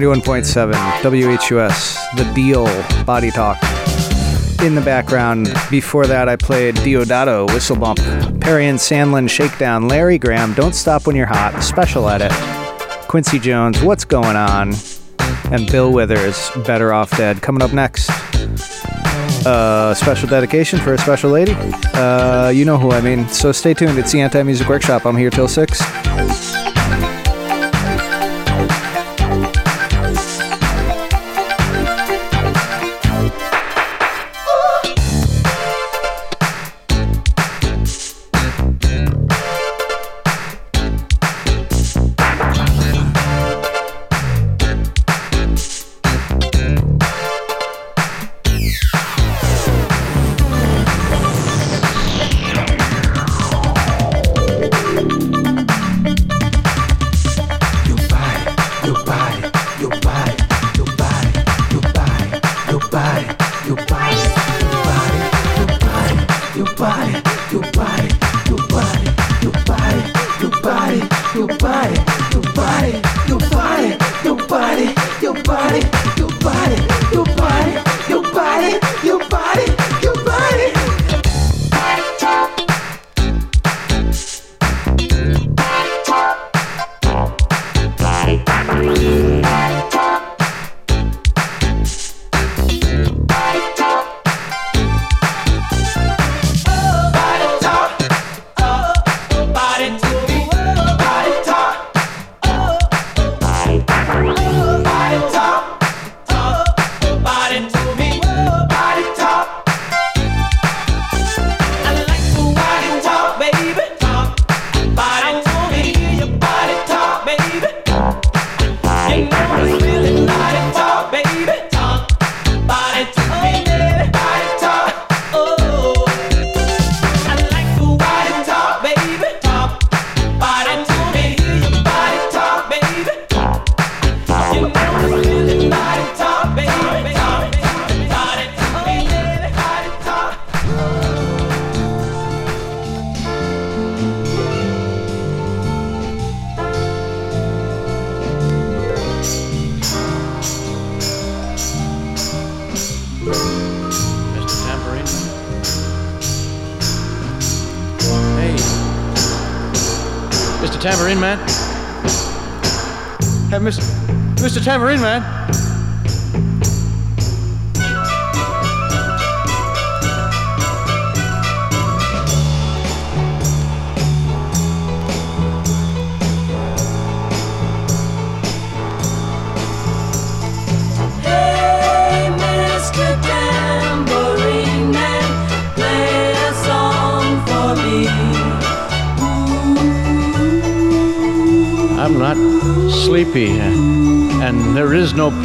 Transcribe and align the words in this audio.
91.7 0.00 0.74
WHUS, 1.02 1.96
The 2.16 2.30
Deele, 2.34 3.04
Body 3.06 3.30
Talk. 3.30 3.56
In 4.62 4.74
the 4.74 4.82
background, 4.84 5.50
before 5.70 6.06
that, 6.06 6.28
I 6.28 6.36
played 6.36 6.74
Deodato, 6.76 7.46
Whistle 7.50 7.76
Bump, 7.76 7.98
Perry 8.42 8.66
and 8.66 8.78
Sandlin, 8.78 9.30
Shakedown, 9.30 9.88
Larry 9.88 10.18
Graham, 10.18 10.52
Don't 10.52 10.74
Stop 10.74 11.06
When 11.06 11.16
You're 11.16 11.24
Hot, 11.24 11.62
Special 11.62 12.10
Edit, 12.10 12.30
Quincy 13.08 13.38
Jones, 13.38 13.80
What's 13.80 14.04
Going 14.04 14.36
On, 14.36 14.74
and 15.50 15.66
Bill 15.72 15.90
Withers, 15.90 16.50
Better 16.66 16.92
Off 16.92 17.16
Dead. 17.16 17.40
Coming 17.40 17.62
up 17.62 17.72
next, 17.72 18.10
uh, 19.46 19.94
special 19.94 20.28
dedication 20.28 20.78
for 20.78 20.92
a 20.92 20.98
special 20.98 21.30
lady. 21.30 21.54
Uh, 21.94 22.52
you 22.54 22.66
know 22.66 22.76
who 22.76 22.90
I 22.90 23.00
mean. 23.00 23.26
So 23.28 23.50
stay 23.50 23.72
tuned. 23.72 23.98
It's 23.98 24.12
the 24.12 24.20
Anti 24.20 24.42
Music 24.42 24.68
Workshop. 24.68 25.06
I'm 25.06 25.16
here 25.16 25.30
till 25.30 25.48
6. 25.48 25.95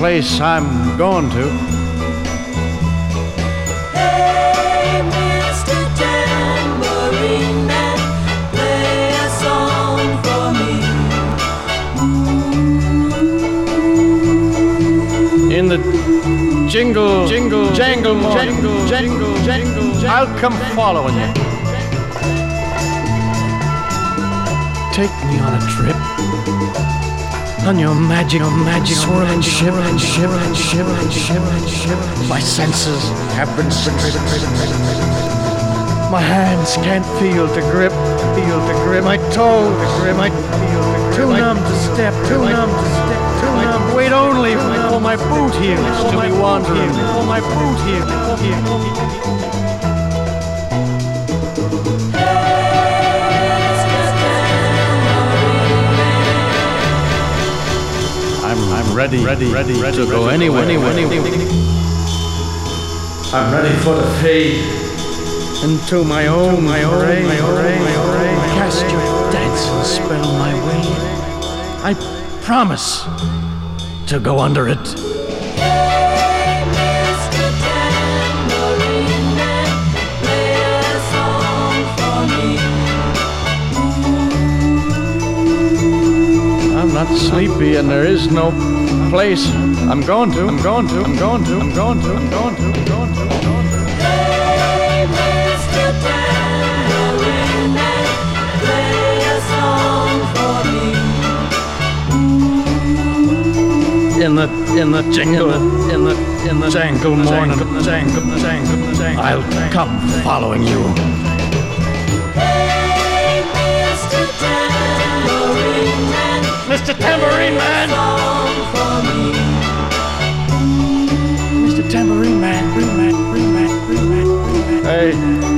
Place 0.01 0.41
I'm 0.41 0.97
going 0.97 1.29
to. 1.29 1.45
Hey, 3.93 4.99
Mr. 5.13 5.77
Tambourine 5.99 7.67
Man, 7.67 7.99
play 8.49 9.13
a 9.13 9.29
song 9.43 10.01
for 10.25 10.45
me. 10.57 10.73
In 15.55 15.65
the 15.67 15.77
jingle, 16.67 17.27
jingle, 17.27 17.71
jangle, 17.75 18.21
jangle, 18.33 18.87
jangle, 18.87 19.35
jangle, 19.43 20.07
I'll 20.07 20.39
come 20.39 20.57
following 20.75 21.13
you. 21.13 21.31
Take 24.91 25.13
me 25.27 25.37
on 25.39 25.53
a 25.53 25.61
trip 25.69 26.10
on 27.65 27.77
your 27.77 27.93
magic, 27.93 28.39
your 28.39 28.51
magic, 28.65 28.95
swirling, 28.95 29.41
shivering, 29.41 29.97
shivering, 29.97 30.53
shivering, 30.53 31.09
shivering, 31.09 31.67
shivering. 31.67 32.27
My 32.27 32.39
senses 32.39 33.03
have 33.37 33.49
been 33.55 33.69
stripped. 33.69 34.01
My 36.11 36.21
hands 36.21 36.75
can't 36.77 37.05
feel 37.19 37.47
to 37.47 37.61
grip, 37.71 37.93
feel 38.35 38.59
to 38.67 38.73
grip. 38.83 39.03
My 39.03 39.17
toe 39.31 39.69
to 39.69 39.87
grip, 40.01 40.17
my 40.17 40.29
feel 40.29 40.83
to 40.83 40.99
grip. 41.05 41.15
Too 41.15 41.29
numb 41.37 41.57
to 41.57 41.75
step, 41.93 42.13
too 42.27 42.41
numb 42.43 42.69
to 42.69 42.87
step, 42.97 43.21
too 43.39 43.53
numb. 43.61 43.95
Wait 43.95 44.11
only 44.11 44.55
for 44.89 44.99
my 44.99 45.15
boot 45.15 45.53
here, 45.61 45.77
for 46.01 46.13
my 46.13 46.31
wandering, 46.41 46.91
for 47.13 47.25
my 47.25 47.39
boot 47.39 47.79
here, 47.85 48.05
here. 48.41 49.30
Ready, 58.93 59.23
ready, 59.23 59.45
ready, 59.45 59.73
ready 59.81 59.97
to 59.97 60.05
go 60.05 60.27
anywhere, 60.27 60.63
anywhere, 60.63 60.91
anywhere. 60.91 61.31
I'm 63.33 63.53
ready 63.53 63.73
for 63.79 63.95
the 63.95 64.07
fade 64.21 64.63
into 65.63 66.03
my 66.03 66.27
own, 66.27 66.63
my 66.63 66.83
own, 66.83 67.23
my 67.23 67.39
own, 67.39 67.55
my 67.81 67.95
own. 67.95 68.37
Cast 68.55 68.81
your 68.83 69.31
dancing 69.31 69.83
spell 69.83 70.33
my 70.37 70.53
way. 70.65 70.81
I 71.83 71.93
promise 72.41 73.03
to 74.07 74.19
go 74.19 74.39
under 74.39 74.67
it. 74.67 74.77
I'm 86.77 86.93
not 86.93 87.15
sleepy 87.17 87.77
and 87.77 87.89
there 87.89 88.05
is 88.05 88.31
no 88.31 88.51
place. 89.09 89.45
I'm 89.89 90.01
going 90.01 90.31
to, 90.31 90.47
I'm 90.47 90.61
going 90.61 90.87
to, 90.87 91.01
I'm 91.03 91.15
going 91.17 91.43
to, 91.45 91.59
I'm 91.59 91.73
going 91.73 91.99
to, 92.01 92.13
I'm 92.13 92.29
going 92.29 92.55
to, 92.55 92.63
I'm 92.63 92.85
going 92.85 93.13
to, 93.13 93.21
I'm 93.21 93.41
going 93.41 93.67
to. 93.71 93.79
Hey, 94.01 95.05
Mr. 95.17 95.85
Tambourine 96.03 97.75
play 98.63 99.19
a 99.25 99.37
song 99.51 100.13
for 100.35 100.55
me. 100.69 100.81
In 104.25 104.31
the 104.35 104.47
in 104.79 104.91
the 104.91 105.01
jingle, 105.11 105.51
in 105.89 106.03
the 106.05 106.15
in 106.49 106.59
the 106.59 106.69
jangle 106.69 107.15
morning, 107.15 107.57
jangle, 107.83 108.23
jangle, 108.39 108.93
jangle. 108.93 109.23
I'll 109.23 109.43
come 109.71 109.99
following 110.23 110.63
you. 110.63 110.81
Hey, 112.33 113.43
Mr. 113.51 114.21
Tambourine 114.39 116.09
Man, 116.11 116.41
Mr. 116.69 116.93
Tambourine 116.97 117.57
Man, 117.57 117.89
Green 121.91 122.39
Man. 122.39 122.63
Hey, 124.85 125.50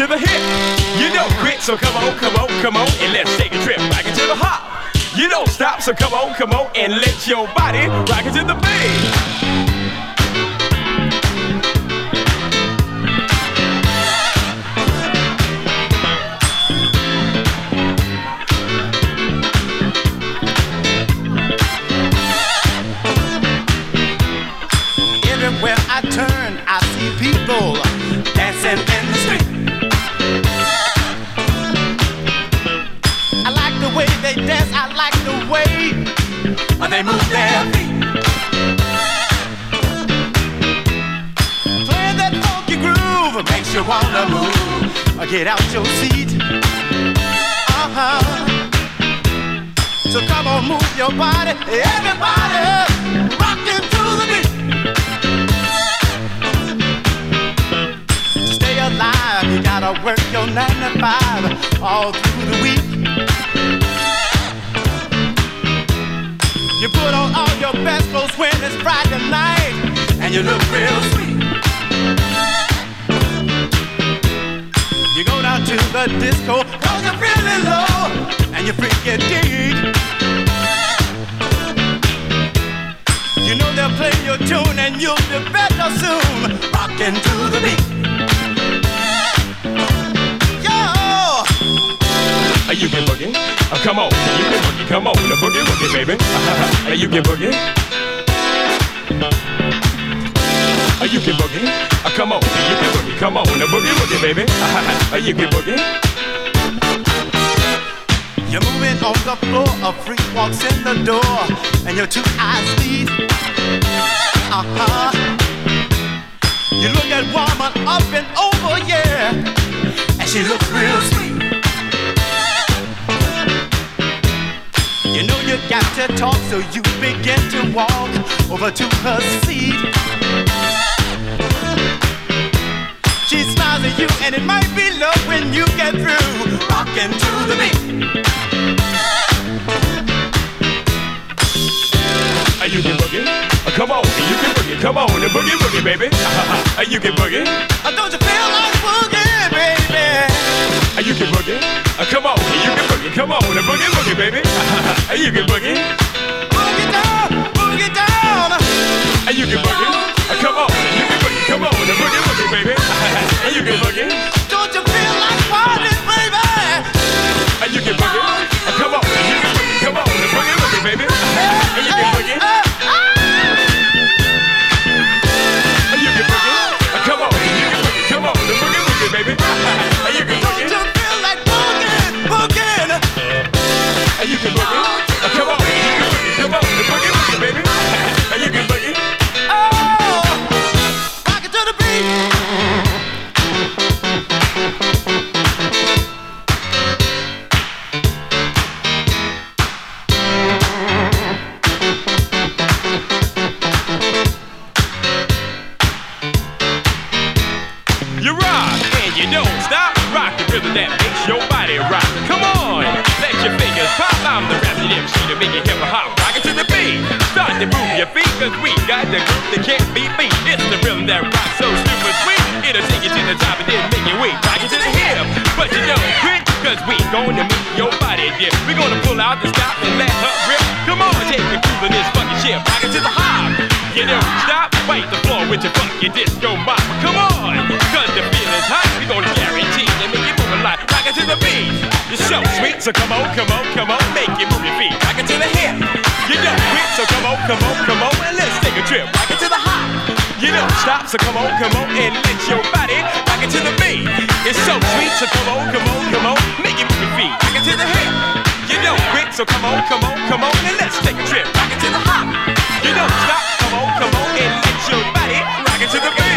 to 0.00 0.06
the 0.06 0.16
hip. 0.16 0.40
You 0.98 1.12
don't 1.12 1.30
quit, 1.40 1.60
so 1.60 1.76
come 1.76 1.94
on, 1.96 2.16
come 2.16 2.34
on, 2.36 2.48
come 2.62 2.74
on, 2.74 2.88
and 3.00 3.12
let's 3.12 3.36
take 3.36 3.52
a 3.54 3.62
trip 3.62 3.76
back 3.92 4.06
into 4.06 4.26
the 4.26 4.34
hop. 4.34 4.88
You 5.14 5.28
don't 5.28 5.48
stop, 5.48 5.82
so 5.82 5.92
come 5.92 6.14
on, 6.14 6.32
come 6.36 6.52
on, 6.52 6.70
and 6.74 6.94
let 6.94 7.26
your 7.26 7.46
body 7.48 7.86
rock 8.10 8.24
into 8.24 8.42
the 8.42 8.54
beat. 8.54 9.69
On, 51.10 51.16
move 51.16 51.18
your 51.18 51.18
body. 51.18 51.50
Everybody, 51.50 52.29
baby. 96.04 96.16
Uh, 96.80 96.92
you 96.94 97.08
can 97.08 97.22
boogie. 97.22 97.52
Uh, 101.00 101.04
you 101.04 101.20
can 101.20 101.34
boogie. 101.34 101.68
Uh, 102.04 102.10
come 102.16 102.32
on, 102.32 102.40
you 102.40 102.76
can 102.80 102.90
boogie. 102.94 103.18
Come 103.18 103.36
on, 103.36 103.44
the 103.44 103.66
boogie 103.66 103.92
woogie, 104.00 104.20
baby. 104.22 104.44
Uh, 105.12 105.16
you 105.16 105.34
can 105.34 105.48
boogie. 105.50 105.78
You're 108.50 108.64
moving 108.72 108.98
on 109.04 109.18
the 109.28 109.36
floor, 109.46 109.68
a 109.88 109.92
freak 109.92 110.22
walks 110.34 110.64
in 110.64 110.82
the 110.82 110.94
door, 111.04 111.36
and 111.86 111.96
your 111.96 112.06
two 112.06 112.24
eyes 112.38 112.68
meet. 112.80 113.10
Uh 114.50 114.64
huh. 114.74 115.12
You 116.72 116.88
look 116.88 117.10
at 117.12 117.24
woman 117.30 117.72
up 117.86 118.02
and 118.18 118.26
over, 118.46 118.78
yeah, 118.88 119.34
and 120.18 120.28
she 120.28 120.42
looks 120.42 120.68
real 120.70 121.00
sweet. 121.12 121.19
Got 125.68 125.84
to 125.96 126.06
talk, 126.16 126.36
so 126.50 126.58
you 126.72 126.82
begin 127.00 127.40
to 127.50 127.72
walk 127.74 128.10
over 128.50 128.70
to 128.70 128.84
her 129.04 129.20
seat. 129.44 129.74
She 133.28 133.42
smiles 133.54 133.84
at 133.84 133.94
you, 133.98 134.08
and 134.24 134.34
it 134.34 134.42
might 134.42 134.68
be 134.74 134.90
love 134.98 135.20
when 135.28 135.52
you 135.52 135.64
get 135.76 135.92
through 135.94 136.58
rocking 136.68 137.12
to 137.12 137.30
the 137.46 137.56
beat. 137.60 137.78
Uh, 142.60 142.64
you 142.66 142.82
can 142.82 142.96
boogie. 142.98 143.24
Uh, 143.26 143.70
come 143.70 143.90
on, 143.90 144.04
you 144.04 144.36
can 144.42 144.52
boogie. 144.54 144.80
Come 144.80 144.98
on, 144.98 145.06
the 145.20 145.28
boogie 145.28 145.56
woogie, 145.62 145.84
baby. 145.84 146.08
Uh, 146.78 146.82
you 146.88 146.98
can 146.98 147.12
boogie. 147.12 147.44
Uh, 147.84 147.90
Don't 147.90 148.10
you 148.12 148.18
feel 148.18 148.48
like 148.56 148.72
boogie? 148.80 149.16
Uh, 149.16 149.19
you 151.06 151.14
can 151.14 151.32
boogie. 151.32 151.56
Uh, 151.98 152.04
come 152.10 152.26
on, 152.26 152.36
you 152.36 152.70
can 152.76 152.84
boogie. 152.90 153.12
Come 153.14 153.32
on, 153.32 153.40
the 153.54 153.62
boogie 153.62 153.88
woogie, 153.96 154.16
baby. 154.16 154.40
Uh, 154.44 155.14
you 155.16 155.32
can 155.32 155.46
boogie. 155.48 155.74
Boogie 156.52 156.88
down, 156.92 157.28
boogie 157.56 157.88
down. 157.94 158.52
Uh, 158.52 159.32
you 159.32 159.46
can 159.46 159.60
boogie. 159.64 159.88
Uh, 160.28 160.36
come 160.40 160.56
on, 160.60 160.68
you 160.68 161.04
can 161.08 161.18
boogie. 161.24 161.44
Come 161.48 161.62
on, 161.64 161.72
the 161.88 161.94
boogie 161.96 162.20
woogie, 162.26 162.48
baby. 162.52 162.74
Uh, 163.40 163.48
you 163.48 163.62
can 163.64 163.78
boogie. 163.80 164.08
Don't 164.52 164.68
you 164.74 164.82
feel 164.84 165.14
like 165.24 165.40
partying, 165.48 166.04
baby? 166.04 166.44
Uh, 167.60 167.66
you 167.72 167.80
can 167.80 167.94
boogie. 167.96 168.20
Uh, 168.20 168.76
come 168.76 168.94
on, 168.94 169.00
you 169.00 169.36
can 169.40 169.52
boogie. 169.56 169.80
Come 169.80 169.96
on, 169.96 170.04
the 170.04 170.28
boogie 170.28 170.56
woogie, 170.60 170.82
baby. 170.84 171.04
Uh, 171.08 171.89
so 242.90 243.06
come 243.06 243.12
on, 243.14 243.30
come 243.38 243.50
on, 243.54 243.64
come 243.70 243.90
on, 243.90 244.02
make 244.18 244.30
you 244.34 244.50
move 244.50 244.66
your 244.66 244.74
feet. 244.74 244.90
Rock 245.06 245.14
it 245.14 245.26
to 245.30 245.38
the 245.38 245.46
hip. 245.46 245.78
You 246.26 246.36
don't 246.42 246.58
quit, 246.74 246.88
so 246.98 247.06
come 247.06 247.22
on, 247.22 247.38
come 247.46 247.62
on, 247.62 247.76
come 247.86 248.02
on, 248.02 248.14
and 248.26 248.34
let's 248.34 248.58
take 248.66 248.74
a 248.74 248.82
trip. 248.82 249.06
Rock 249.14 249.30
it 249.30 249.38
to 249.38 249.46
the 249.46 249.60
hop. 249.62 250.10
You 250.42 250.50
don't 250.50 250.74
stop, 250.82 251.06
so 251.06 251.14
come 251.22 251.38
on, 251.38 251.54
come 251.62 251.70
on, 251.78 251.86
and 251.94 252.18
let 252.18 252.40
your 252.50 252.58
body 252.74 252.98
rock 253.30 253.42
it 253.46 253.50
to 253.54 253.60
the 253.62 253.74
beat. 253.78 254.10
It's 254.42 254.58
so 254.66 254.74
sweet, 254.98 255.12
so 255.22 255.30
come 255.30 255.48
on, 255.54 255.70
come 255.70 255.86
on, 255.86 256.02
come 256.10 256.26
on, 256.34 256.38
make 256.66 256.82
it 256.82 256.86
move 256.90 256.98
your 256.98 257.14
feet. 257.14 257.30
Rock 257.30 257.54
it 257.54 257.64
to 257.70 257.74
the 257.78 257.86
hip. 257.86 258.10
You 258.66 258.78
don't 258.82 259.02
quit, 259.14 259.30
so 259.38 259.46
come 259.46 259.62
on, 259.70 259.86
come 259.86 260.02
on, 260.02 260.16
come 260.26 260.42
on, 260.42 260.54
and 260.66 260.74
let's 260.82 260.98
take 260.98 261.14
a 261.14 261.26
trip. 261.30 261.46
Rock 261.46 261.70
it 261.70 261.78
to 261.86 261.88
the 261.94 262.02
hop. 262.10 262.26
You 262.82 262.90
don't 262.90 263.14
stop, 263.22 263.42
come 263.62 263.74
on, 263.78 263.88
come 264.02 264.14
on, 264.18 264.28
and 264.34 264.50
let 264.66 264.78
your 264.90 265.02
body 265.14 265.38
rock 265.62 265.78
it 265.78 265.90
to 265.94 266.00
the 266.02 266.10
beat. 266.18 266.29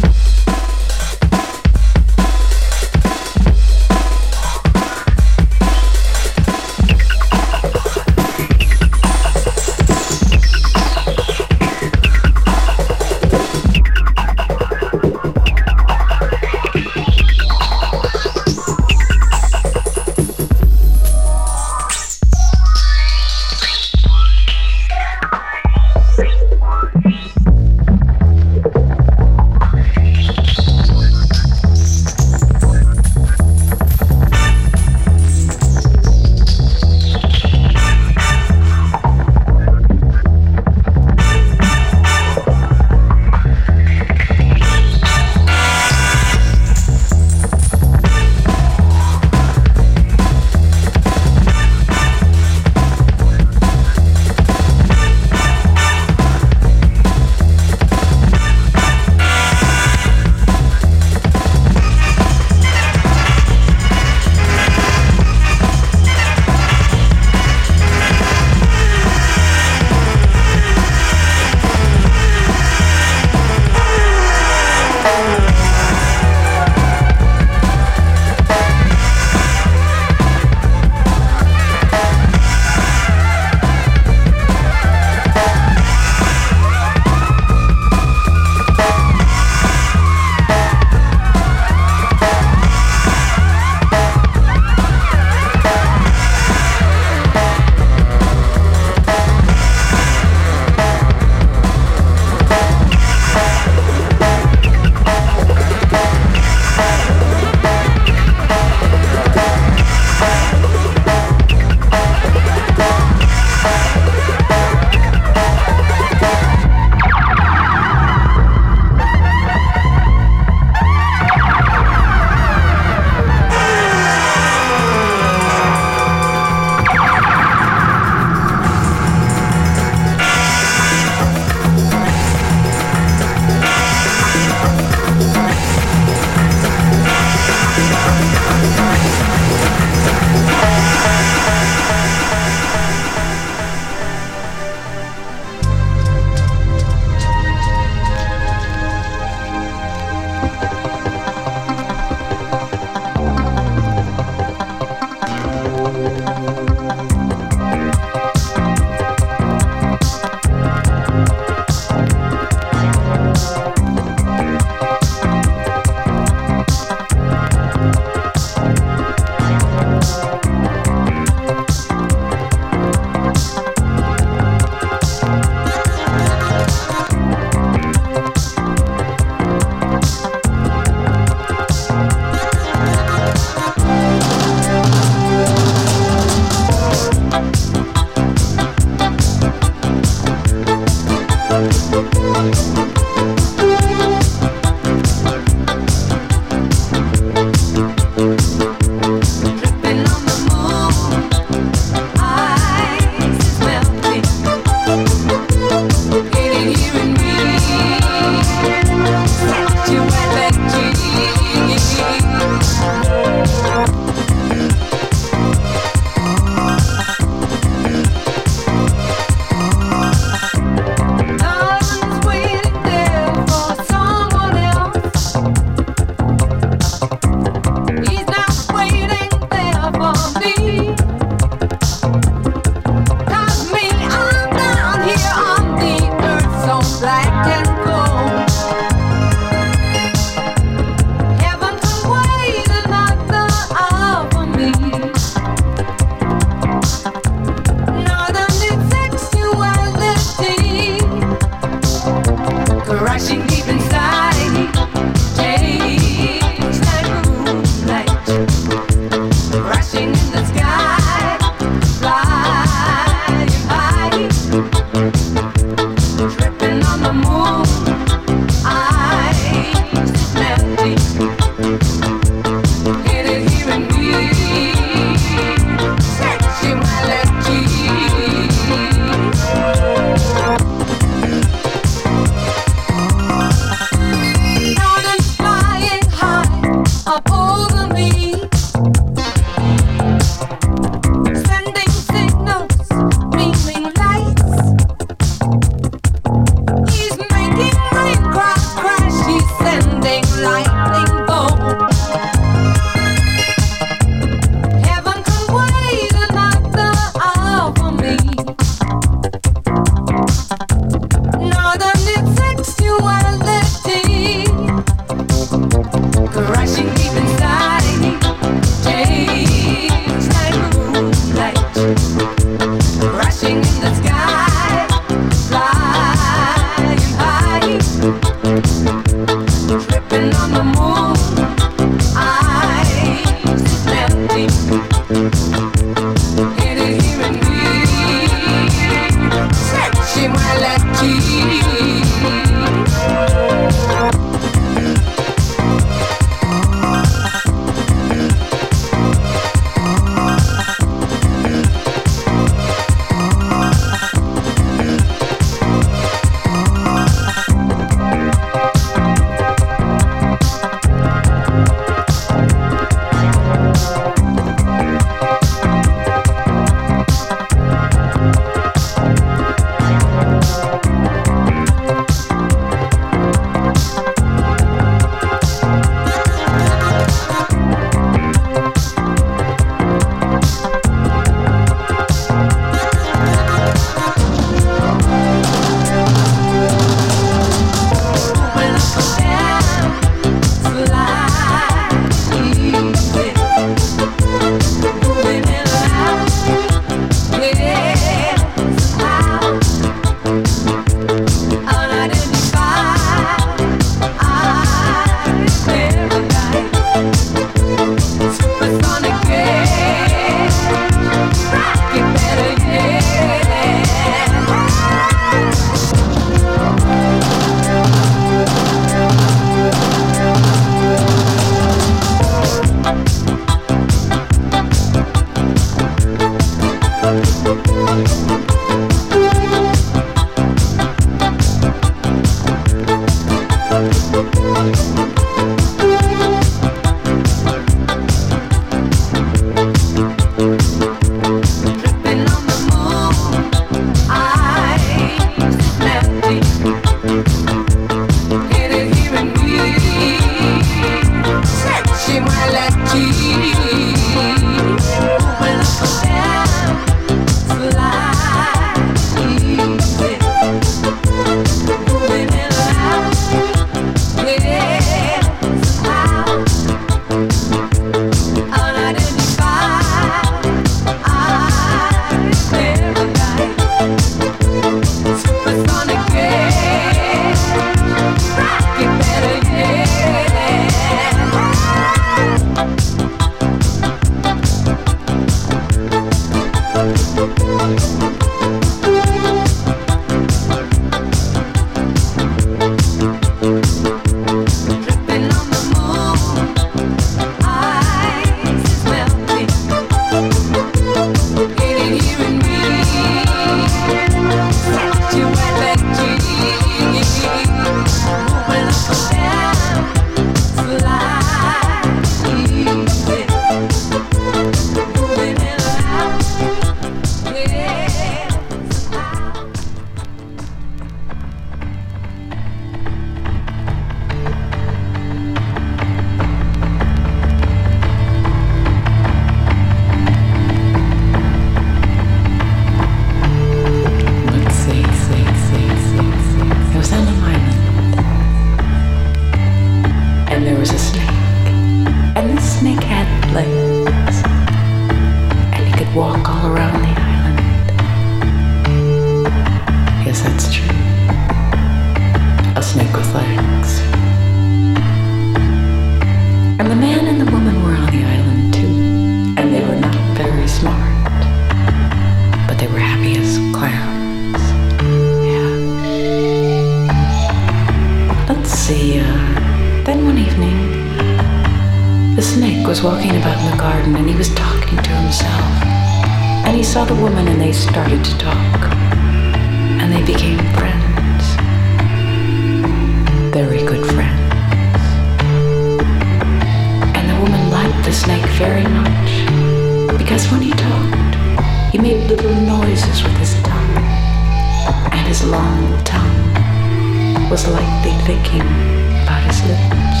about 598.38 599.22
his 599.26 599.42
lips, 599.42 600.00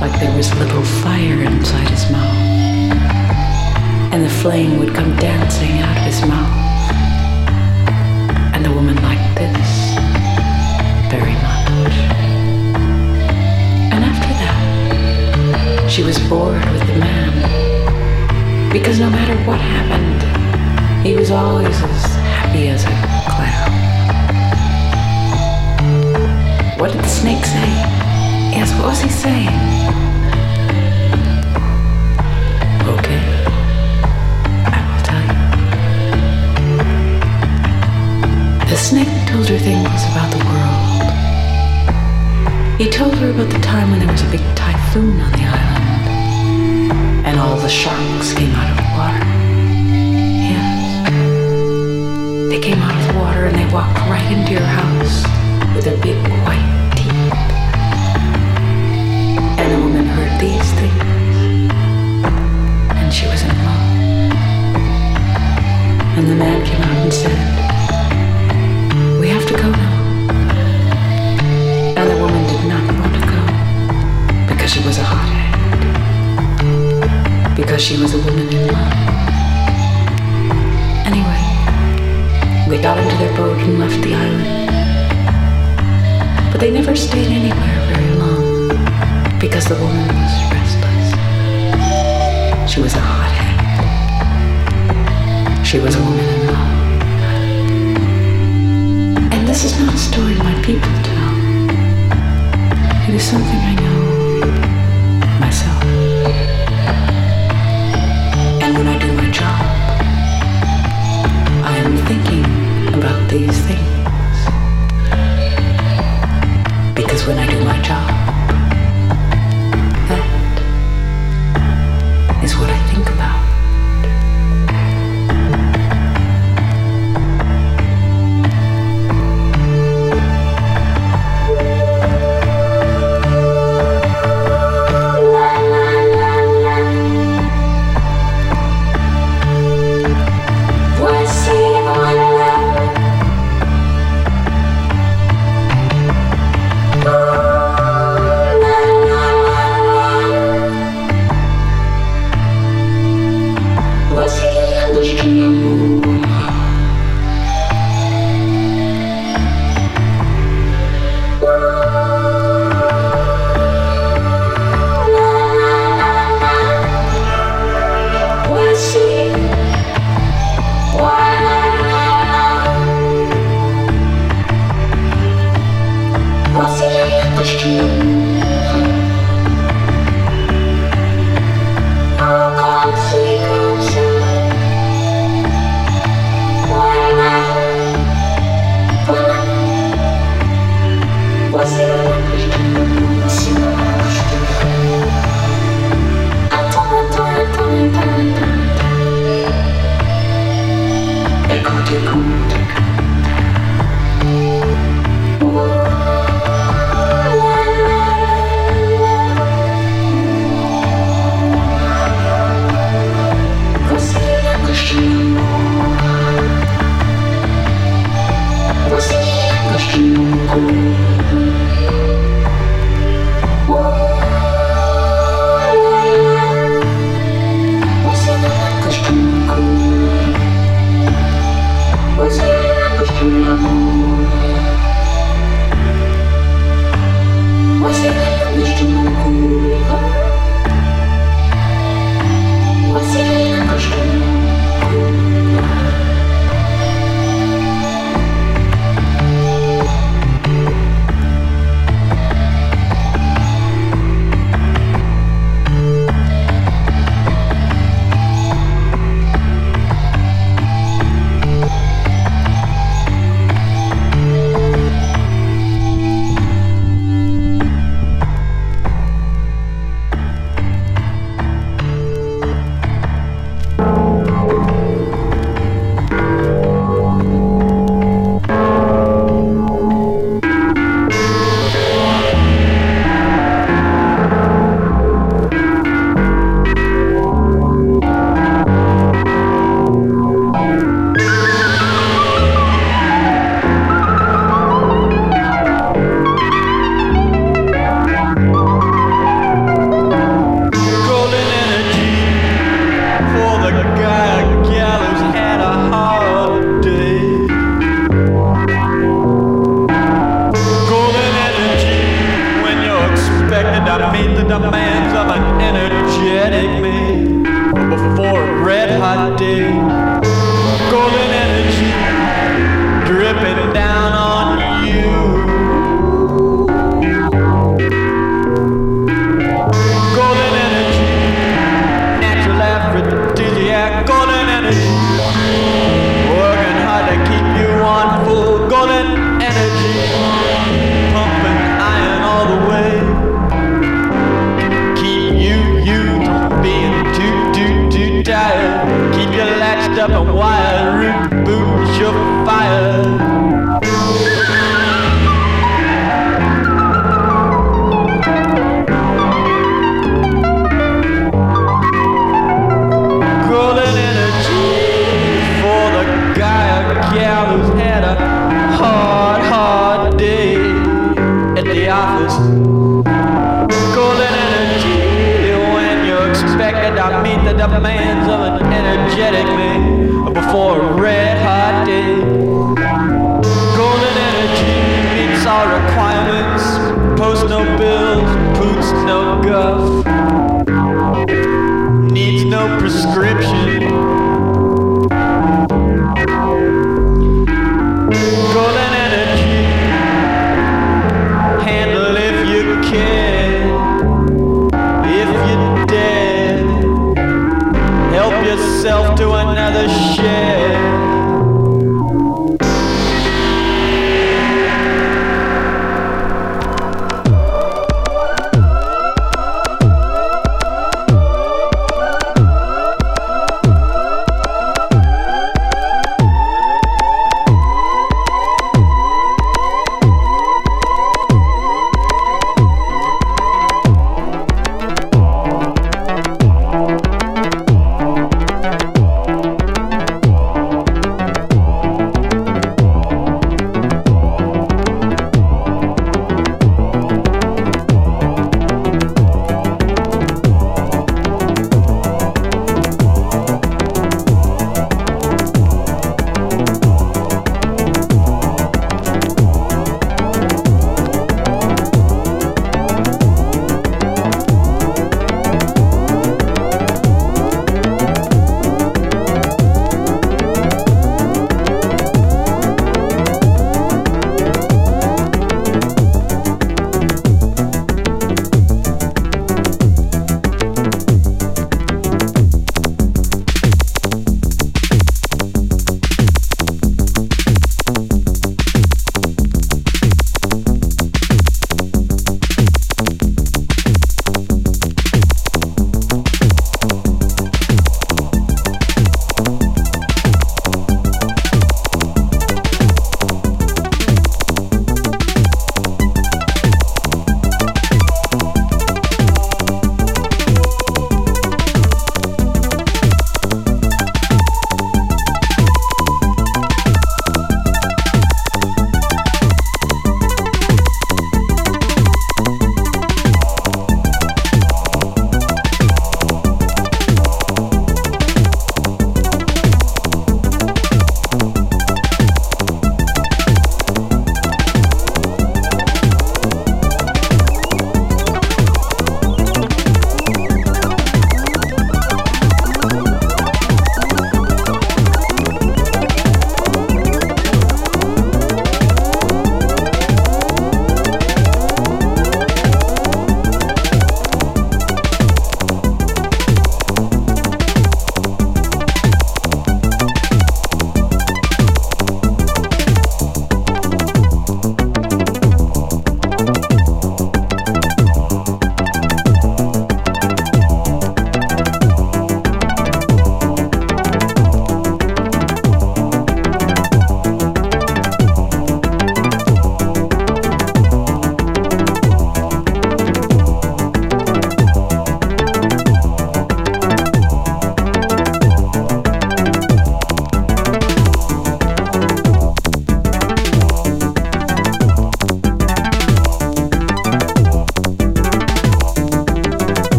like 0.00 0.18
there 0.20 0.34
was 0.36 0.54
little 0.54 0.82
fire 1.02 1.42
inside 1.42 1.88
his 1.90 2.10
mouth. 2.10 2.36
And 4.12 4.24
the 4.24 4.30
flame 4.30 4.78
would 4.78 4.94
come 4.94 5.14
dancing 5.16 5.80
out 5.80 5.96
of 5.98 6.04
his 6.04 6.22
mouth. 6.22 6.90
And 8.54 8.64
the 8.64 8.72
woman 8.72 8.96
liked 9.02 9.36
this 9.36 9.94
very 11.10 11.34
much. 11.34 11.92
And 13.92 14.02
after 14.04 14.32
that, 14.42 15.90
she 15.90 16.02
was 16.02 16.18
bored 16.28 16.64
with 16.70 16.86
the 16.86 16.96
man. 16.96 18.72
Because 18.72 18.98
no 18.98 19.10
matter 19.10 19.36
what 19.44 19.60
happened, 19.60 20.22
he 21.06 21.14
was 21.14 21.30
always 21.30 21.82
as 21.82 22.04
happy 22.14 22.68
as 22.68 22.84
a 22.84 22.88
clown. 23.30 23.85
What 26.78 26.92
did 26.92 27.00
the 27.00 27.08
Snake 27.08 27.42
say? 27.42 27.68
Yes, 28.52 28.70
what 28.78 28.88
was 28.88 29.00
he 29.00 29.08
saying? 29.08 29.48
Okay. 32.84 33.20
I 34.76 34.78
will 34.84 35.02
tell 35.08 35.24
you. 35.24 35.40
The 38.68 38.76
snake 38.76 39.08
told 39.26 39.48
her 39.48 39.58
things 39.58 40.04
about 40.12 40.30
the 40.30 40.44
world. 40.44 41.08
He 42.78 42.90
told 42.90 43.14
her 43.14 43.30
about 43.30 43.50
the 43.50 43.58
time 43.60 43.90
when 43.90 44.00
there 44.00 44.12
was 44.12 44.20
a 44.20 44.30
big 44.30 44.42
typhoon 44.54 45.18
on 45.18 45.32
the 45.32 45.44
island 45.44 46.08
and 47.26 47.40
all 47.40 47.56
the 47.56 47.70
sharks 47.70 48.34
came 48.34 48.54
out 48.54 48.70
of 48.70 48.76
the 48.76 48.88
water. 48.92 49.24
Yes. 50.52 51.08
They 52.50 52.60
came 52.60 52.80
out 52.82 52.94
of 53.00 53.14
the 53.14 53.18
water 53.18 53.46
and 53.46 53.56
they 53.56 53.66
walked 53.72 53.98
right 54.10 54.30
into 54.30 54.52
your 54.52 54.60
house 54.60 55.35
their 55.86 55.96
big 56.02 56.16
white 56.42 56.90
teeth. 56.96 57.32
And 59.60 59.68
the 59.72 59.78
woman 59.78 60.04
heard 60.04 60.40
these 60.40 60.68
things. 60.80 61.36
And 62.98 63.14
she 63.14 63.26
was 63.28 63.42
in 63.42 63.50
love. 63.64 63.86
And 66.18 66.26
the 66.26 66.34
man 66.34 66.66
came 66.66 66.82
out 66.82 66.96
and 67.04 67.12
said, 67.14 67.38
We 69.20 69.28
have 69.28 69.46
to 69.46 69.54
go 69.54 69.70
now. 69.70 69.96
And 71.98 72.10
the 72.10 72.16
woman 72.20 72.42
did 72.50 72.64
not 72.66 72.84
want 72.98 73.14
to 73.14 73.20
go 73.34 73.42
because 74.48 74.72
she 74.72 74.82
was 74.84 74.98
a 74.98 75.04
hothead. 75.04 75.54
Because 77.54 77.80
she 77.80 77.96
was 77.96 78.12
a 78.12 78.18
woman 78.26 78.48
in 78.52 78.66
love. 78.74 78.92
Anyway, 81.06 81.42
they 82.68 82.82
got 82.82 82.98
into 82.98 83.16
their 83.18 83.36
boat 83.36 83.56
and 83.58 83.78
left 83.78 84.02
the 84.02 84.14
island. 84.14 84.65
But 86.56 86.62
they 86.62 86.70
never 86.70 86.96
stayed 86.96 87.26
anywhere 87.26 87.80
very 87.92 88.12
long 88.14 88.68
because 89.38 89.66
the 89.66 89.74
woman 89.74 90.08
was 90.08 90.42
restless. 90.54 91.12
She 92.72 92.80
was 92.80 92.94
a 92.94 92.98
hothead. 92.98 93.58
She 95.66 95.78
was 95.80 95.96
a 95.96 95.98
woman 96.00 96.24
in 96.24 96.46
love. 96.46 96.70
And 99.34 99.46
this 99.46 99.64
is 99.64 99.78
not 99.78 99.92
a 99.92 99.98
story 99.98 100.34
my 100.36 100.54
people 100.62 100.88
tell. 101.04 101.34
It 103.06 103.14
is 103.14 103.22
something 103.22 103.60
I 103.60 103.74
know 103.84 104.46
myself. 105.38 105.84
And 108.62 108.78
when 108.78 108.86
I 108.88 108.96
do 108.98 109.12
my 109.12 109.30
job, 109.30 109.60
I 111.66 111.76
am 111.84 111.98
thinking 112.08 112.46
about 112.94 113.28
these 113.28 113.60
things. 113.66 113.95
Because 117.06 117.24
when 117.24 117.38
I 117.38 117.46
do 117.46 117.64
my 117.64 117.80
job, 117.82 118.15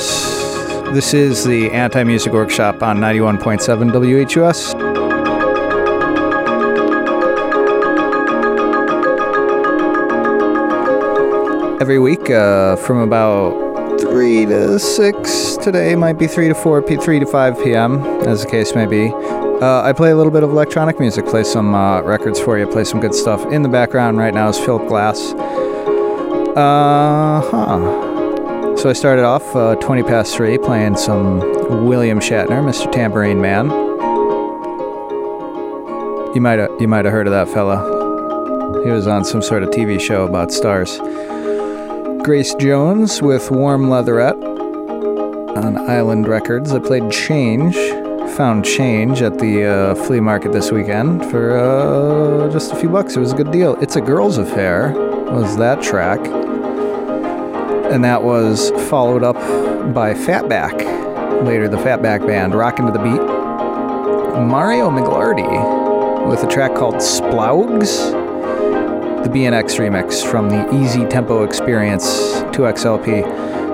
This 0.00 1.12
is 1.12 1.44
the 1.44 1.70
Anti 1.72 2.04
Music 2.04 2.32
Workshop 2.32 2.82
on 2.82 2.96
91.7 2.98 3.92
WHUS. 3.92 4.74
Every 11.82 11.98
week 11.98 12.30
uh, 12.30 12.76
from 12.76 12.98
about 12.98 14.00
3 14.00 14.46
to 14.46 14.78
6, 14.78 15.56
today 15.58 15.94
might 15.96 16.18
be 16.18 16.26
3 16.26 16.48
to 16.48 16.54
4, 16.54 16.80
p- 16.80 16.96
3 16.96 17.20
to 17.20 17.26
5 17.26 17.62
p.m., 17.62 18.02
as 18.26 18.42
the 18.42 18.50
case 18.50 18.74
may 18.74 18.86
be. 18.86 19.12
Uh, 19.12 19.82
I 19.82 19.92
play 19.92 20.12
a 20.12 20.16
little 20.16 20.32
bit 20.32 20.42
of 20.42 20.48
electronic 20.48 20.98
music, 20.98 21.26
play 21.26 21.44
some 21.44 21.74
uh, 21.74 22.00
records 22.00 22.40
for 22.40 22.58
you, 22.58 22.66
play 22.66 22.84
some 22.84 23.00
good 23.00 23.14
stuff. 23.14 23.44
In 23.52 23.60
the 23.60 23.68
background 23.68 24.16
right 24.16 24.32
now 24.32 24.48
is 24.48 24.58
Philip 24.58 24.88
Glass. 24.88 25.34
Uh 26.56 27.42
huh. 27.50 28.09
So 28.80 28.88
I 28.88 28.94
started 28.94 29.26
off 29.26 29.54
uh, 29.54 29.74
20 29.74 30.04
past 30.04 30.34
three 30.34 30.56
playing 30.56 30.96
some 30.96 31.40
William 31.84 32.18
Shatner, 32.18 32.64
Mr. 32.64 32.90
Tambourine 32.90 33.38
Man. 33.38 33.66
You 36.34 36.40
might 36.40 36.58
have 36.58 36.70
you 36.80 36.88
might 36.88 37.04
have 37.04 37.12
heard 37.12 37.26
of 37.26 37.32
that 37.34 37.50
fella. 37.50 37.76
He 38.82 38.90
was 38.90 39.06
on 39.06 39.26
some 39.26 39.42
sort 39.42 39.64
of 39.64 39.68
TV 39.68 40.00
show 40.00 40.24
about 40.24 40.50
stars. 40.50 40.96
Grace 42.24 42.54
Jones 42.54 43.20
with 43.20 43.50
Warm 43.50 43.90
Leatherette 43.90 44.42
on 44.42 45.76
Island 45.76 46.26
Records. 46.26 46.72
I 46.72 46.78
played 46.78 47.12
Change, 47.12 47.76
found 48.34 48.64
Change 48.64 49.20
at 49.20 49.38
the 49.40 49.66
uh, 49.66 49.94
flea 50.06 50.20
market 50.20 50.52
this 50.52 50.72
weekend 50.72 51.30
for 51.30 51.58
uh, 51.58 52.50
just 52.50 52.72
a 52.72 52.76
few 52.76 52.88
bucks. 52.88 53.14
It 53.14 53.20
was 53.20 53.32
a 53.32 53.36
good 53.36 53.50
deal. 53.52 53.74
It's 53.82 53.96
a 53.96 54.00
Girls 54.00 54.38
Affair 54.38 54.92
was 55.30 55.58
that 55.58 55.82
track 55.82 56.18
and 57.90 58.04
that 58.04 58.22
was 58.22 58.70
followed 58.88 59.22
up 59.22 59.36
by 59.92 60.14
Fatback. 60.14 61.44
Later, 61.44 61.68
the 61.68 61.76
Fatback 61.78 62.26
Band, 62.26 62.54
rocking 62.54 62.86
to 62.86 62.92
the 62.92 62.98
beat. 62.98 63.20
Mario 64.40 64.90
Migliardi 64.90 66.28
with 66.28 66.42
a 66.44 66.46
track 66.46 66.74
called 66.74 66.96
Splowg's, 66.96 68.12
the 69.22 69.28
BNX 69.28 69.78
remix 69.78 70.24
from 70.24 70.48
the 70.48 70.72
Easy 70.74 71.04
Tempo 71.06 71.42
Experience 71.42 72.04
2XLP. 72.52 73.24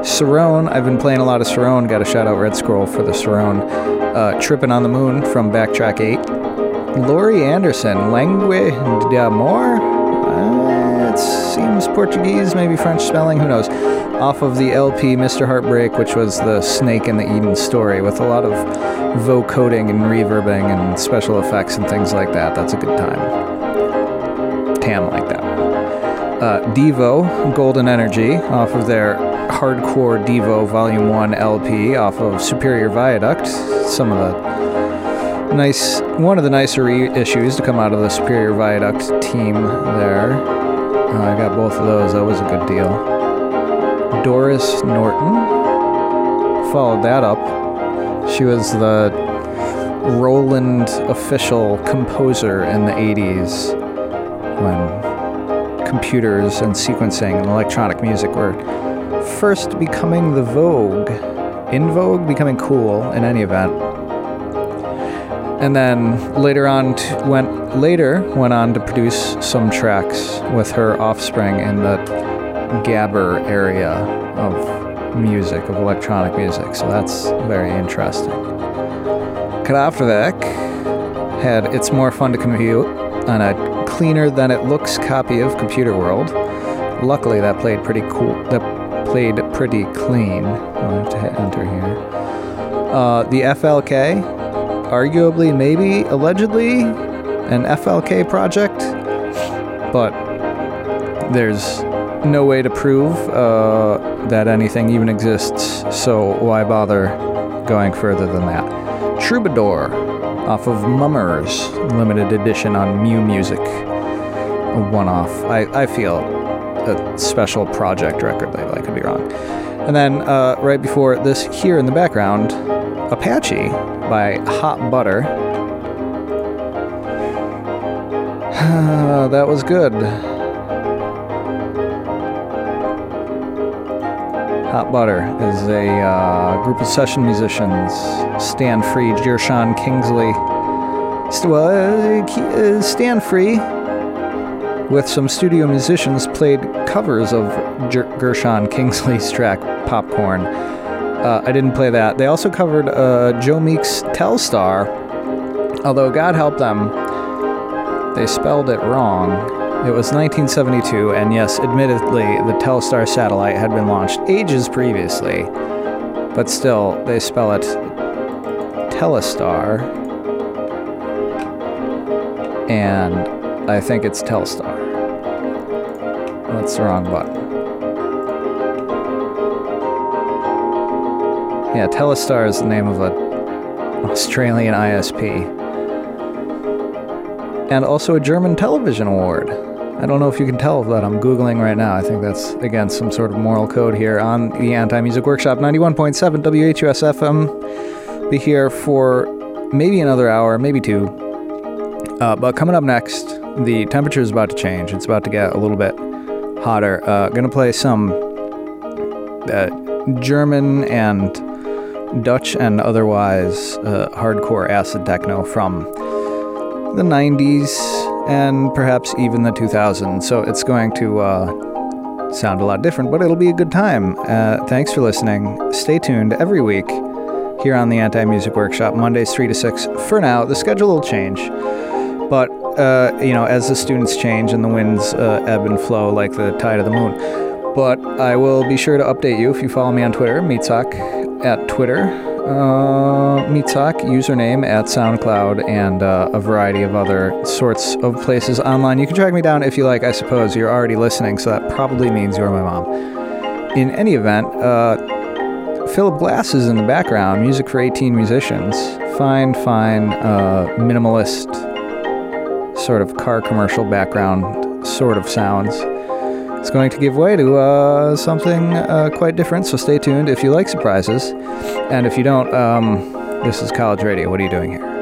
Cerrone, 0.01 0.71
I've 0.71 0.85
been 0.85 0.99
playing 0.99 1.21
a 1.21 1.25
lot 1.25 1.41
of 1.41 1.47
Cerrone, 1.47 1.89
got 1.89 2.01
a 2.01 2.05
shout 2.05 2.27
out 2.27 2.39
Red 2.39 2.57
Scroll 2.57 2.87
for 2.87 3.03
the 3.03 3.12
Cerrone. 3.12 3.69
Uh, 4.14 4.41
Trippin' 4.41 4.71
on 4.71 4.83
the 4.83 4.89
Moon 4.89 5.23
from 5.25 5.51
Backtrack 5.51 6.01
8. 6.01 6.99
Laurie 7.07 7.45
Anderson, 7.45 8.11
Langue 8.11 8.49
d'Amor? 9.11 9.77
Uh, 10.27 11.12
it 11.12 11.19
seems 11.19 11.87
Portuguese, 11.89 12.55
maybe 12.55 12.77
French 12.77 13.03
spelling, 13.03 13.39
who 13.39 13.49
knows? 13.49 13.69
Off 14.21 14.41
of 14.41 14.57
the 14.57 14.73
LP 14.73 15.14
Mr. 15.14 15.45
Heartbreak, 15.45 15.99
which 15.99 16.17
was 16.17 16.39
the 16.39 16.62
Snake 16.62 17.07
in 17.07 17.19
the 17.19 17.25
Eden 17.25 17.55
story, 17.55 18.01
with 18.01 18.19
a 18.19 18.27
lot 18.27 18.47
of 18.47 18.53
vocoding 19.27 19.91
and 19.91 20.01
reverbing 20.01 20.71
and 20.71 20.99
special 20.99 21.39
effects 21.39 21.77
and 21.77 21.87
things 21.87 22.14
like 22.14 22.33
that. 22.33 22.55
That's 22.55 22.73
a 22.73 22.79
good 22.79 22.97
time. 22.97 24.75
Tam 24.77 25.11
like 25.11 25.29
that. 25.29 25.43
Uh, 26.43 26.75
Devo, 26.75 27.55
Golden 27.55 27.89
Energy, 27.89 28.37
off 28.37 28.71
of 28.71 28.87
their 28.87 29.17
Hardcore 29.51 30.25
Devo 30.25 30.67
Volume 30.67 31.11
1 31.11 31.35
LP, 31.35 31.97
off 31.97 32.19
of 32.19 32.41
Superior 32.41 32.89
Viaduct. 32.89 33.47
Some 33.47 34.12
of 34.12 34.19
the 34.33 35.55
nice, 35.55 36.01
one 36.01 36.39
of 36.39 36.45
the 36.45 36.51
nicer 36.51 36.85
reissues 36.85 37.55
to 37.59 37.62
come 37.62 37.79
out 37.79 37.93
of 37.93 38.01
the 38.01 38.09
Superior 38.09 38.55
Viaduct 38.55 39.23
team 39.23 39.55
there. 39.55 40.33
Uh, 40.33 41.35
I 41.35 41.37
got 41.37 41.55
both 41.55 41.75
of 41.75 41.85
those. 41.87 42.14
That 42.14 42.25
was 42.25 42.41
a 42.41 42.45
good 42.45 42.67
deal. 42.67 43.16
Doris 44.27 44.83
Norton 44.83 45.37
followed 46.72 47.05
that 47.05 47.22
up. 47.22 47.39
She 48.29 48.43
was 48.43 48.72
the 48.72 49.12
Roland 50.20 50.89
official 51.09 51.79
composer 51.85 52.64
in 52.64 52.87
the 52.87 52.91
80s 52.91 53.72
when 54.61 55.87
computers 55.87 56.61
and 56.61 56.72
sequencing 56.72 57.39
and 57.39 57.47
electronic 57.47 58.03
music 58.03 58.33
were 58.33 58.53
first 59.39 59.79
becoming 59.79 60.35
the 60.35 60.43
vogue. 60.43 61.09
In 61.72 61.93
vogue, 61.93 62.27
becoming 62.27 62.57
cool 62.57 63.12
in 63.12 63.22
any 63.22 63.43
event. 63.43 63.81
And 65.62 65.77
then 65.77 66.35
later 66.35 66.66
on, 66.66 66.97
went 67.29 67.77
later 67.77 68.22
went 68.35 68.53
on 68.53 68.74
to 68.74 68.81
produce 68.81 69.37
some 69.41 69.70
tracks 69.70 70.41
with 70.53 70.72
her 70.72 71.01
offspring 71.01 71.61
in 71.61 71.77
the 71.77 72.26
Gabber 72.85 73.45
area 73.47 73.91
of 74.37 75.17
music, 75.17 75.62
of 75.64 75.77
electronic 75.77 76.37
music. 76.37 76.75
So 76.75 76.89
that's 76.89 77.25
very 77.49 77.71
interesting. 77.71 78.31
Kraftwerk 79.64 80.43
had 81.43 81.75
It's 81.75 81.91
More 81.91 82.11
Fun 82.11 82.33
to 82.33 82.39
Compute 82.39 82.87
on 83.29 83.41
a 83.41 83.85
cleaner 83.87 84.31
than 84.31 84.51
it 84.51 84.64
looks 84.64 84.99
copy 84.99 85.41
of 85.41 85.57
Computer 85.59 85.97
World. 85.97 86.31
Luckily, 87.03 87.41
that 87.41 87.61
played 87.61 87.83
pretty 87.85 88.03
cool. 88.03 88.35
That 88.45 89.07
played 89.07 89.37
pretty 89.53 89.85
clean. 89.93 90.45
I'll 90.45 91.03
have 91.03 91.11
to 91.11 91.19
hit 91.19 91.33
enter 91.39 91.64
here. 91.64 91.97
Uh, 92.93 93.23
the 93.25 93.43
FLK, 93.43 94.23
arguably, 94.91 95.57
maybe, 95.57 96.03
allegedly, 96.09 96.83
an 96.83 97.64
FLK 97.64 98.29
project, 98.29 98.79
but 99.93 100.12
there's 101.33 101.81
no 102.31 102.45
way 102.45 102.62
to 102.62 102.70
prove 102.70 103.16
uh, 103.31 104.27
that 104.29 104.49
anything 104.49 104.91
even 104.91 105.09
exists, 105.09 105.85
so 105.91 106.37
why 106.43 106.64
bother 106.64 107.09
going 107.66 107.93
further 107.93 108.27
than 108.27 108.47
that? 108.47 109.20
Troubadour, 109.20 109.93
off 110.49 110.66
of 110.66 110.89
Mummers, 110.89 111.68
limited 111.93 112.33
edition 112.33 112.77
on 112.77 112.99
MuMusic. 112.99 113.59
A 113.59 114.91
one 114.91 115.09
off. 115.09 115.31
I, 115.45 115.83
I 115.83 115.87
feel 115.87 116.18
a 116.18 117.18
special 117.18 117.66
project 117.66 118.22
record 118.22 118.55
label, 118.55 118.74
I 118.74 118.81
could 118.83 118.95
be 118.95 119.01
wrong. 119.01 119.33
And 119.33 119.95
then 119.95 120.22
uh, 120.22 120.57
right 120.61 120.81
before 120.81 121.16
this, 121.18 121.47
here 121.62 121.79
in 121.79 121.87
the 121.87 121.93
background, 121.93 122.53
Apache 123.12 123.68
by 124.09 124.39
Hot 124.61 124.91
Butter. 124.91 125.22
that 129.31 129.47
was 129.49 129.62
good. 129.62 130.36
Hot 134.73 134.91
Butter 134.91 135.23
is 135.41 135.62
a 135.69 135.89
uh, 135.89 136.62
group 136.64 136.81
of 136.81 136.87
session 136.87 137.25
musicians. 137.25 137.93
Stan 138.43 138.83
Free, 138.83 139.12
Gershon 139.23 139.75
Kingsley. 139.75 140.33
St- 141.33 141.51
well, 141.51 141.69
uh, 141.69 142.23
uh, 142.23 142.83
Stan 142.83 143.21
Free, 143.21 143.59
with 144.89 145.09
some 145.09 145.29
studio 145.29 145.67
musicians, 145.67 146.27
played 146.27 146.61
covers 146.87 147.33
of 147.33 147.49
Ger- 147.91 148.12
Gershon 148.19 148.67
Kingsley's 148.69 149.31
track 149.31 149.61
Popcorn. 149.87 150.43
Uh, 150.43 151.43
I 151.47 151.53
didn't 151.53 151.73
play 151.73 151.91
that. 151.91 152.19
They 152.19 152.27
also 152.27 152.51
covered 152.51 152.89
uh, 152.89 153.41
Joe 153.41 153.61
Meek's 153.61 154.03
Telstar, 154.14 154.89
although 155.85 156.11
God 156.11 156.35
help 156.35 156.59
them, 156.59 156.91
they 158.14 158.27
spelled 158.27 158.69
it 158.69 158.81
wrong. 158.81 159.56
It 159.85 159.91
was 159.91 160.12
1972, 160.12 161.12
and 161.12 161.33
yes, 161.33 161.61
admittedly, 161.61 162.22
the 162.22 162.59
Telstar 162.61 163.07
satellite 163.09 163.57
had 163.57 163.70
been 163.70 163.87
launched 163.87 164.20
ages 164.29 164.68
previously, 164.68 165.45
but 166.35 166.51
still, 166.51 167.03
they 167.05 167.20
spell 167.20 167.53
it 167.53 167.62
Telestar, 168.91 169.81
and 172.68 173.70
I 173.70 173.81
think 173.81 174.05
it's 174.05 174.22
Telstar. 174.22 174.74
That's 176.49 176.77
the 176.77 176.83
wrong 176.83 177.05
button. 177.05 177.35
Yeah, 181.77 181.87
Telestar 181.87 182.49
is 182.49 182.59
the 182.59 182.66
name 182.66 182.89
of 182.89 183.01
an 183.01 184.11
Australian 184.11 184.74
ISP. 184.74 185.56
And 187.71 187.85
also 187.85 188.14
a 188.14 188.21
German 188.21 188.55
television 188.57 189.07
award. 189.07 189.51
I 189.51 190.05
don't 190.05 190.21
know 190.21 190.29
if 190.29 190.39
you 190.39 190.47
can 190.47 190.59
tell 190.59 190.85
that 190.85 191.03
I'm 191.03 191.19
Googling 191.21 191.61
right 191.61 191.77
now. 191.77 191.95
I 191.95 192.03
think 192.03 192.23
that's, 192.23 192.53
again, 192.55 192.91
some 192.91 193.11
sort 193.11 193.33
of 193.33 193.39
moral 193.39 193.67
code 193.67 193.95
here 193.95 194.21
on 194.21 194.51
the 194.51 194.75
Anti 194.75 195.01
Music 195.01 195.25
Workshop 195.25 195.59
91.7 195.59 196.43
WHUS 196.43 197.03
FM. 197.03 198.31
Be 198.31 198.39
here 198.39 198.69
for 198.69 199.27
maybe 199.73 200.01
another 200.01 200.29
hour, 200.29 200.59
maybe 200.59 200.81
two. 200.81 201.09
Uh, 202.21 202.37
but 202.37 202.57
coming 202.57 202.75
up 202.75 202.85
next, 202.85 203.27
the 203.64 203.87
temperature 203.91 204.21
is 204.21 204.31
about 204.31 204.51
to 204.51 204.57
change. 204.57 204.93
It's 204.93 205.07
about 205.07 205.25
to 205.25 205.31
get 205.31 205.55
a 205.55 205.59
little 205.59 205.77
bit 205.77 205.95
hotter. 206.62 207.03
Uh, 207.09 207.31
gonna 207.31 207.49
play 207.49 207.73
some 207.73 208.12
uh, 209.51 209.71
German 210.21 210.85
and 210.85 212.25
Dutch 212.25 212.55
and 212.55 212.81
otherwise 212.81 213.77
uh, 213.79 214.09
hardcore 214.12 214.69
acid 214.69 215.05
techno 215.07 215.43
from 215.43 215.85
the 216.97 217.03
90s 217.03 217.68
and 218.28 218.74
perhaps 218.74 219.14
even 219.18 219.42
the 219.42 219.53
2000s. 219.53 220.22
So 220.22 220.42
it's 220.42 220.62
going 220.62 220.92
to 220.94 221.18
uh, 221.20 222.32
sound 222.32 222.61
a 222.61 222.64
lot 222.64 222.82
different, 222.82 223.11
but 223.11 223.22
it'll 223.22 223.36
be 223.36 223.51
a 223.51 223.53
good 223.53 223.70
time. 223.70 224.18
Uh, 224.20 224.64
thanks 224.66 224.92
for 224.92 225.03
listening. 225.03 225.72
Stay 225.72 225.99
tuned 225.99 226.32
every 226.34 226.61
week 226.61 226.88
here 227.62 227.74
on 227.74 227.88
the 227.88 227.99
Anti 227.99 228.24
Music 228.24 228.57
Workshop, 228.57 228.94
Mondays 228.94 229.32
3 229.32 229.47
to 229.49 229.55
6. 229.55 229.86
For 230.09 230.20
now, 230.20 230.44
the 230.44 230.57
schedule 230.57 230.88
will 230.88 231.03
change. 231.03 231.38
But, 232.30 232.49
uh, 232.78 233.16
you 233.20 233.32
know, 233.32 233.44
as 233.44 233.68
the 233.68 233.76
students 233.76 234.16
change 234.16 234.53
and 234.53 234.64
the 234.64 234.68
winds 234.68 235.14
uh, 235.14 235.44
ebb 235.47 235.66
and 235.66 235.78
flow 235.78 236.12
like 236.12 236.32
the 236.32 236.53
tide 236.59 236.78
of 236.78 236.84
the 236.84 236.90
moon. 236.90 237.12
But 237.74 238.03
I 238.18 238.36
will 238.36 238.66
be 238.66 238.76
sure 238.76 238.97
to 238.97 239.05
update 239.05 239.38
you 239.38 239.55
if 239.55 239.62
you 239.62 239.68
follow 239.68 239.92
me 239.92 240.03
on 240.03 240.12
Twitter, 240.12 240.40
Meatsock 240.40 240.94
at 241.44 241.68
Twitter, 241.68 242.05
uh, 242.47 243.44
username 243.49 244.64
at 244.64 244.86
SoundCloud, 244.86 245.68
and 245.68 246.03
uh, 246.03 246.30
a 246.32 246.40
variety 246.40 246.82
of 246.82 246.94
other 246.94 247.32
sorts 247.44 247.97
of 247.97 248.14
places 248.22 248.61
online. 248.61 248.99
You 248.99 249.07
can 249.07 249.16
track 249.16 249.34
me 249.34 249.42
down 249.42 249.62
if 249.62 249.76
you 249.76 249.84
like, 249.84 250.05
I 250.05 250.12
suppose. 250.12 250.55
You're 250.55 250.70
already 250.70 250.97
listening, 250.97 251.38
so 251.38 251.51
that 251.51 251.68
probably 251.70 252.11
means 252.11 252.38
you're 252.38 252.51
my 252.51 252.62
mom. 252.62 252.86
in 253.76 253.90
any 253.90 254.14
event, 254.14 254.47
uh, 254.57 254.97
Philip 255.88 256.18
Glass 256.18 256.55
is 256.55 256.68
in 256.68 256.76
the 256.76 256.82
background, 256.82 257.42
music 257.42 257.68
for 257.68 257.80
18 257.80 258.14
musicians. 258.14 258.76
Fine, 259.16 259.55
fine, 259.55 260.12
uh, 260.12 260.66
minimalist, 260.78 261.55
sort 262.78 263.03
of 263.03 263.16
car 263.16 263.40
commercial 263.40 263.84
background 263.84 264.86
sort 264.86 265.16
of 265.18 265.28
sounds. 265.28 265.74
It's 266.67 266.73
going 266.73 266.91
to 266.91 266.99
give 266.99 267.14
way 267.14 267.37
to 267.37 267.59
uh, 267.59 268.17
something 268.17 268.75
uh, 268.75 269.09
quite 269.11 269.37
different, 269.37 269.67
so 269.67 269.77
stay 269.77 270.01
tuned 270.01 270.29
if 270.29 270.43
you 270.43 270.51
like 270.51 270.69
surprises. 270.69 271.31
And 271.93 272.09
if 272.09 272.19
you 272.19 272.25
don't, 272.25 272.53
um, 272.53 273.12
this 273.45 273.62
is 273.62 273.71
college 273.71 274.03
radio. 274.03 274.29
What 274.29 274.41
are 274.41 274.43
you 274.43 274.51
doing 274.51 274.73
here? 274.73 274.95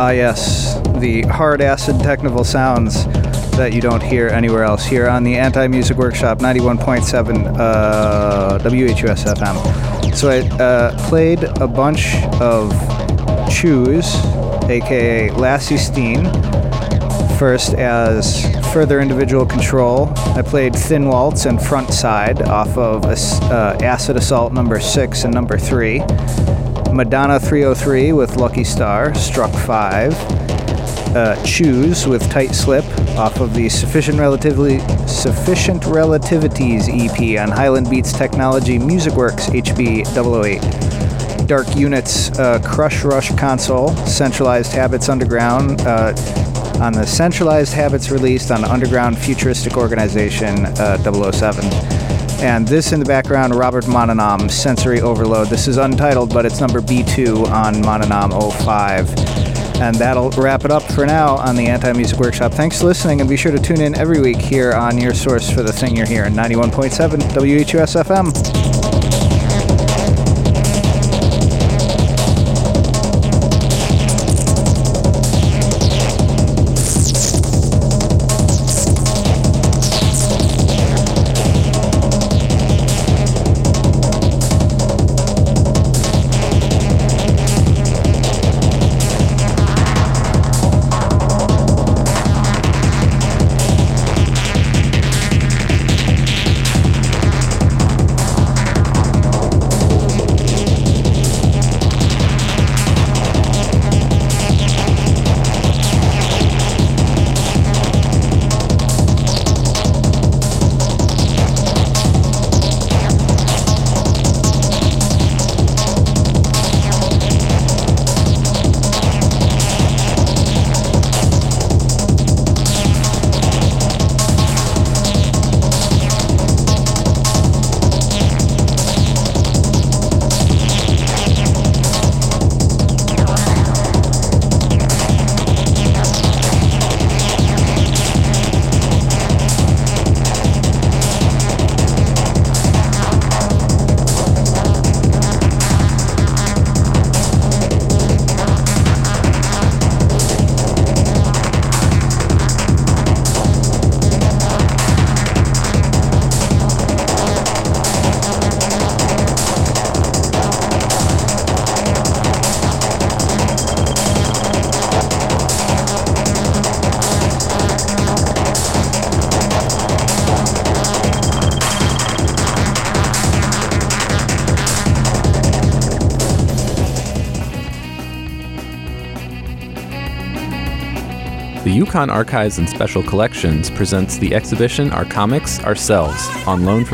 Ah, 0.00 0.10
yes, 0.10 0.80
the 1.00 1.22
hard 1.22 1.60
acid 1.60 1.98
technical 1.98 2.44
sounds 2.44 3.04
that 3.56 3.72
you 3.72 3.80
don't 3.80 4.00
hear 4.00 4.28
anywhere 4.28 4.62
else 4.62 4.86
here 4.86 5.08
on 5.08 5.24
the 5.24 5.36
Anti 5.36 5.66
Music 5.66 5.96
Workshop 5.96 6.38
91.7 6.38 7.58
uh, 7.58 8.58
WHUS 8.60 9.24
FM. 9.24 10.14
So 10.14 10.30
I 10.30 10.38
uh, 10.62 11.08
played 11.08 11.42
a 11.42 11.66
bunch 11.66 12.14
of 12.40 12.70
Choose, 13.50 14.14
aka 14.70 15.32
Lassie 15.32 15.76
Steen, 15.76 16.26
first 17.36 17.74
as 17.74 18.46
Further 18.72 19.00
Individual 19.00 19.44
Control. 19.46 20.12
I 20.36 20.42
played 20.42 20.76
Thin 20.76 21.08
Waltz 21.08 21.44
and 21.44 21.60
Front 21.60 21.92
Side 21.92 22.42
off 22.42 22.78
of 22.78 23.04
uh, 23.04 23.76
Acid 23.82 24.16
Assault 24.16 24.52
number 24.52 24.78
6 24.78 25.24
and 25.24 25.34
number 25.34 25.58
3. 25.58 26.04
Madonna 26.92 27.38
303 27.38 28.12
with 28.12 28.36
Lucky 28.36 28.64
Star, 28.64 29.14
Struck 29.14 29.52
5. 29.52 30.12
Uh, 31.14 31.42
Choose 31.44 32.06
with 32.06 32.28
Tight 32.30 32.54
Slip 32.54 32.84
off 33.16 33.40
of 33.40 33.54
the 33.54 33.68
Sufficient 33.68 34.18
Relatively 34.18 34.78
Sufficient 35.06 35.82
Relativities 35.84 36.88
EP 36.88 37.40
on 37.40 37.50
Highland 37.50 37.88
Beats 37.88 38.12
Technology 38.12 38.78
Music 38.78 39.14
Works 39.14 39.46
HB 39.46 40.06
008. 40.06 41.46
Dark 41.46 41.66
Unitz 41.68 42.38
uh, 42.38 42.60
Crush 42.62 43.04
Rush 43.04 43.34
console, 43.36 43.94
Centralized 44.06 44.72
Habits 44.72 45.08
Underground, 45.08 45.80
uh, 45.82 46.14
on 46.80 46.92
the 46.92 47.06
Centralized 47.06 47.72
Habits 47.72 48.10
released 48.10 48.50
on 48.50 48.64
Underground 48.64 49.18
Futuristic 49.18 49.76
Organization 49.76 50.66
uh, 50.66 51.32
007. 51.32 51.97
And 52.40 52.66
this 52.68 52.92
in 52.92 53.00
the 53.00 53.06
background, 53.06 53.52
Robbert 53.54 53.84
Mononom, 53.84 54.48
Sensory 54.48 55.00
Overload. 55.00 55.48
This 55.48 55.66
is 55.66 55.76
untitled, 55.76 56.32
but 56.32 56.46
it's 56.46 56.60
number 56.60 56.80
B2 56.80 57.50
on 57.50 57.74
Mononom 57.82 58.52
05. 58.52 59.80
And 59.80 59.96
that'll 59.96 60.30
wrap 60.30 60.64
it 60.64 60.70
up 60.70 60.82
for 60.84 61.04
now 61.04 61.36
on 61.36 61.56
the 61.56 61.66
Anti 61.66 61.92
Music 61.92 62.18
Workshop. 62.18 62.52
Thanks 62.52 62.80
for 62.80 62.86
listening, 62.86 63.20
and 63.20 63.28
be 63.28 63.36
sure 63.36 63.52
to 63.52 63.58
tune 63.58 63.80
in 63.80 63.96
every 63.96 64.20
week 64.20 64.38
here 64.38 64.72
on 64.72 64.98
your 64.98 65.14
source 65.14 65.50
for 65.50 65.62
the 65.62 65.72
thing 65.72 65.96
you're 65.96 66.06
hearing 66.06 66.32
91.7 66.34 67.20
WHUS 67.34 67.94
FM. 67.94 68.77
Archives 181.98 182.58
and 182.58 182.68
Special 182.70 183.02
Collections 183.02 183.70
presents 183.70 184.18
the 184.18 184.32
exhibition 184.32 184.92
Our 184.92 185.04
Comics 185.04 185.58
Ourselves 185.64 186.28
on 186.46 186.64
loan 186.64 186.84
from 186.84 186.86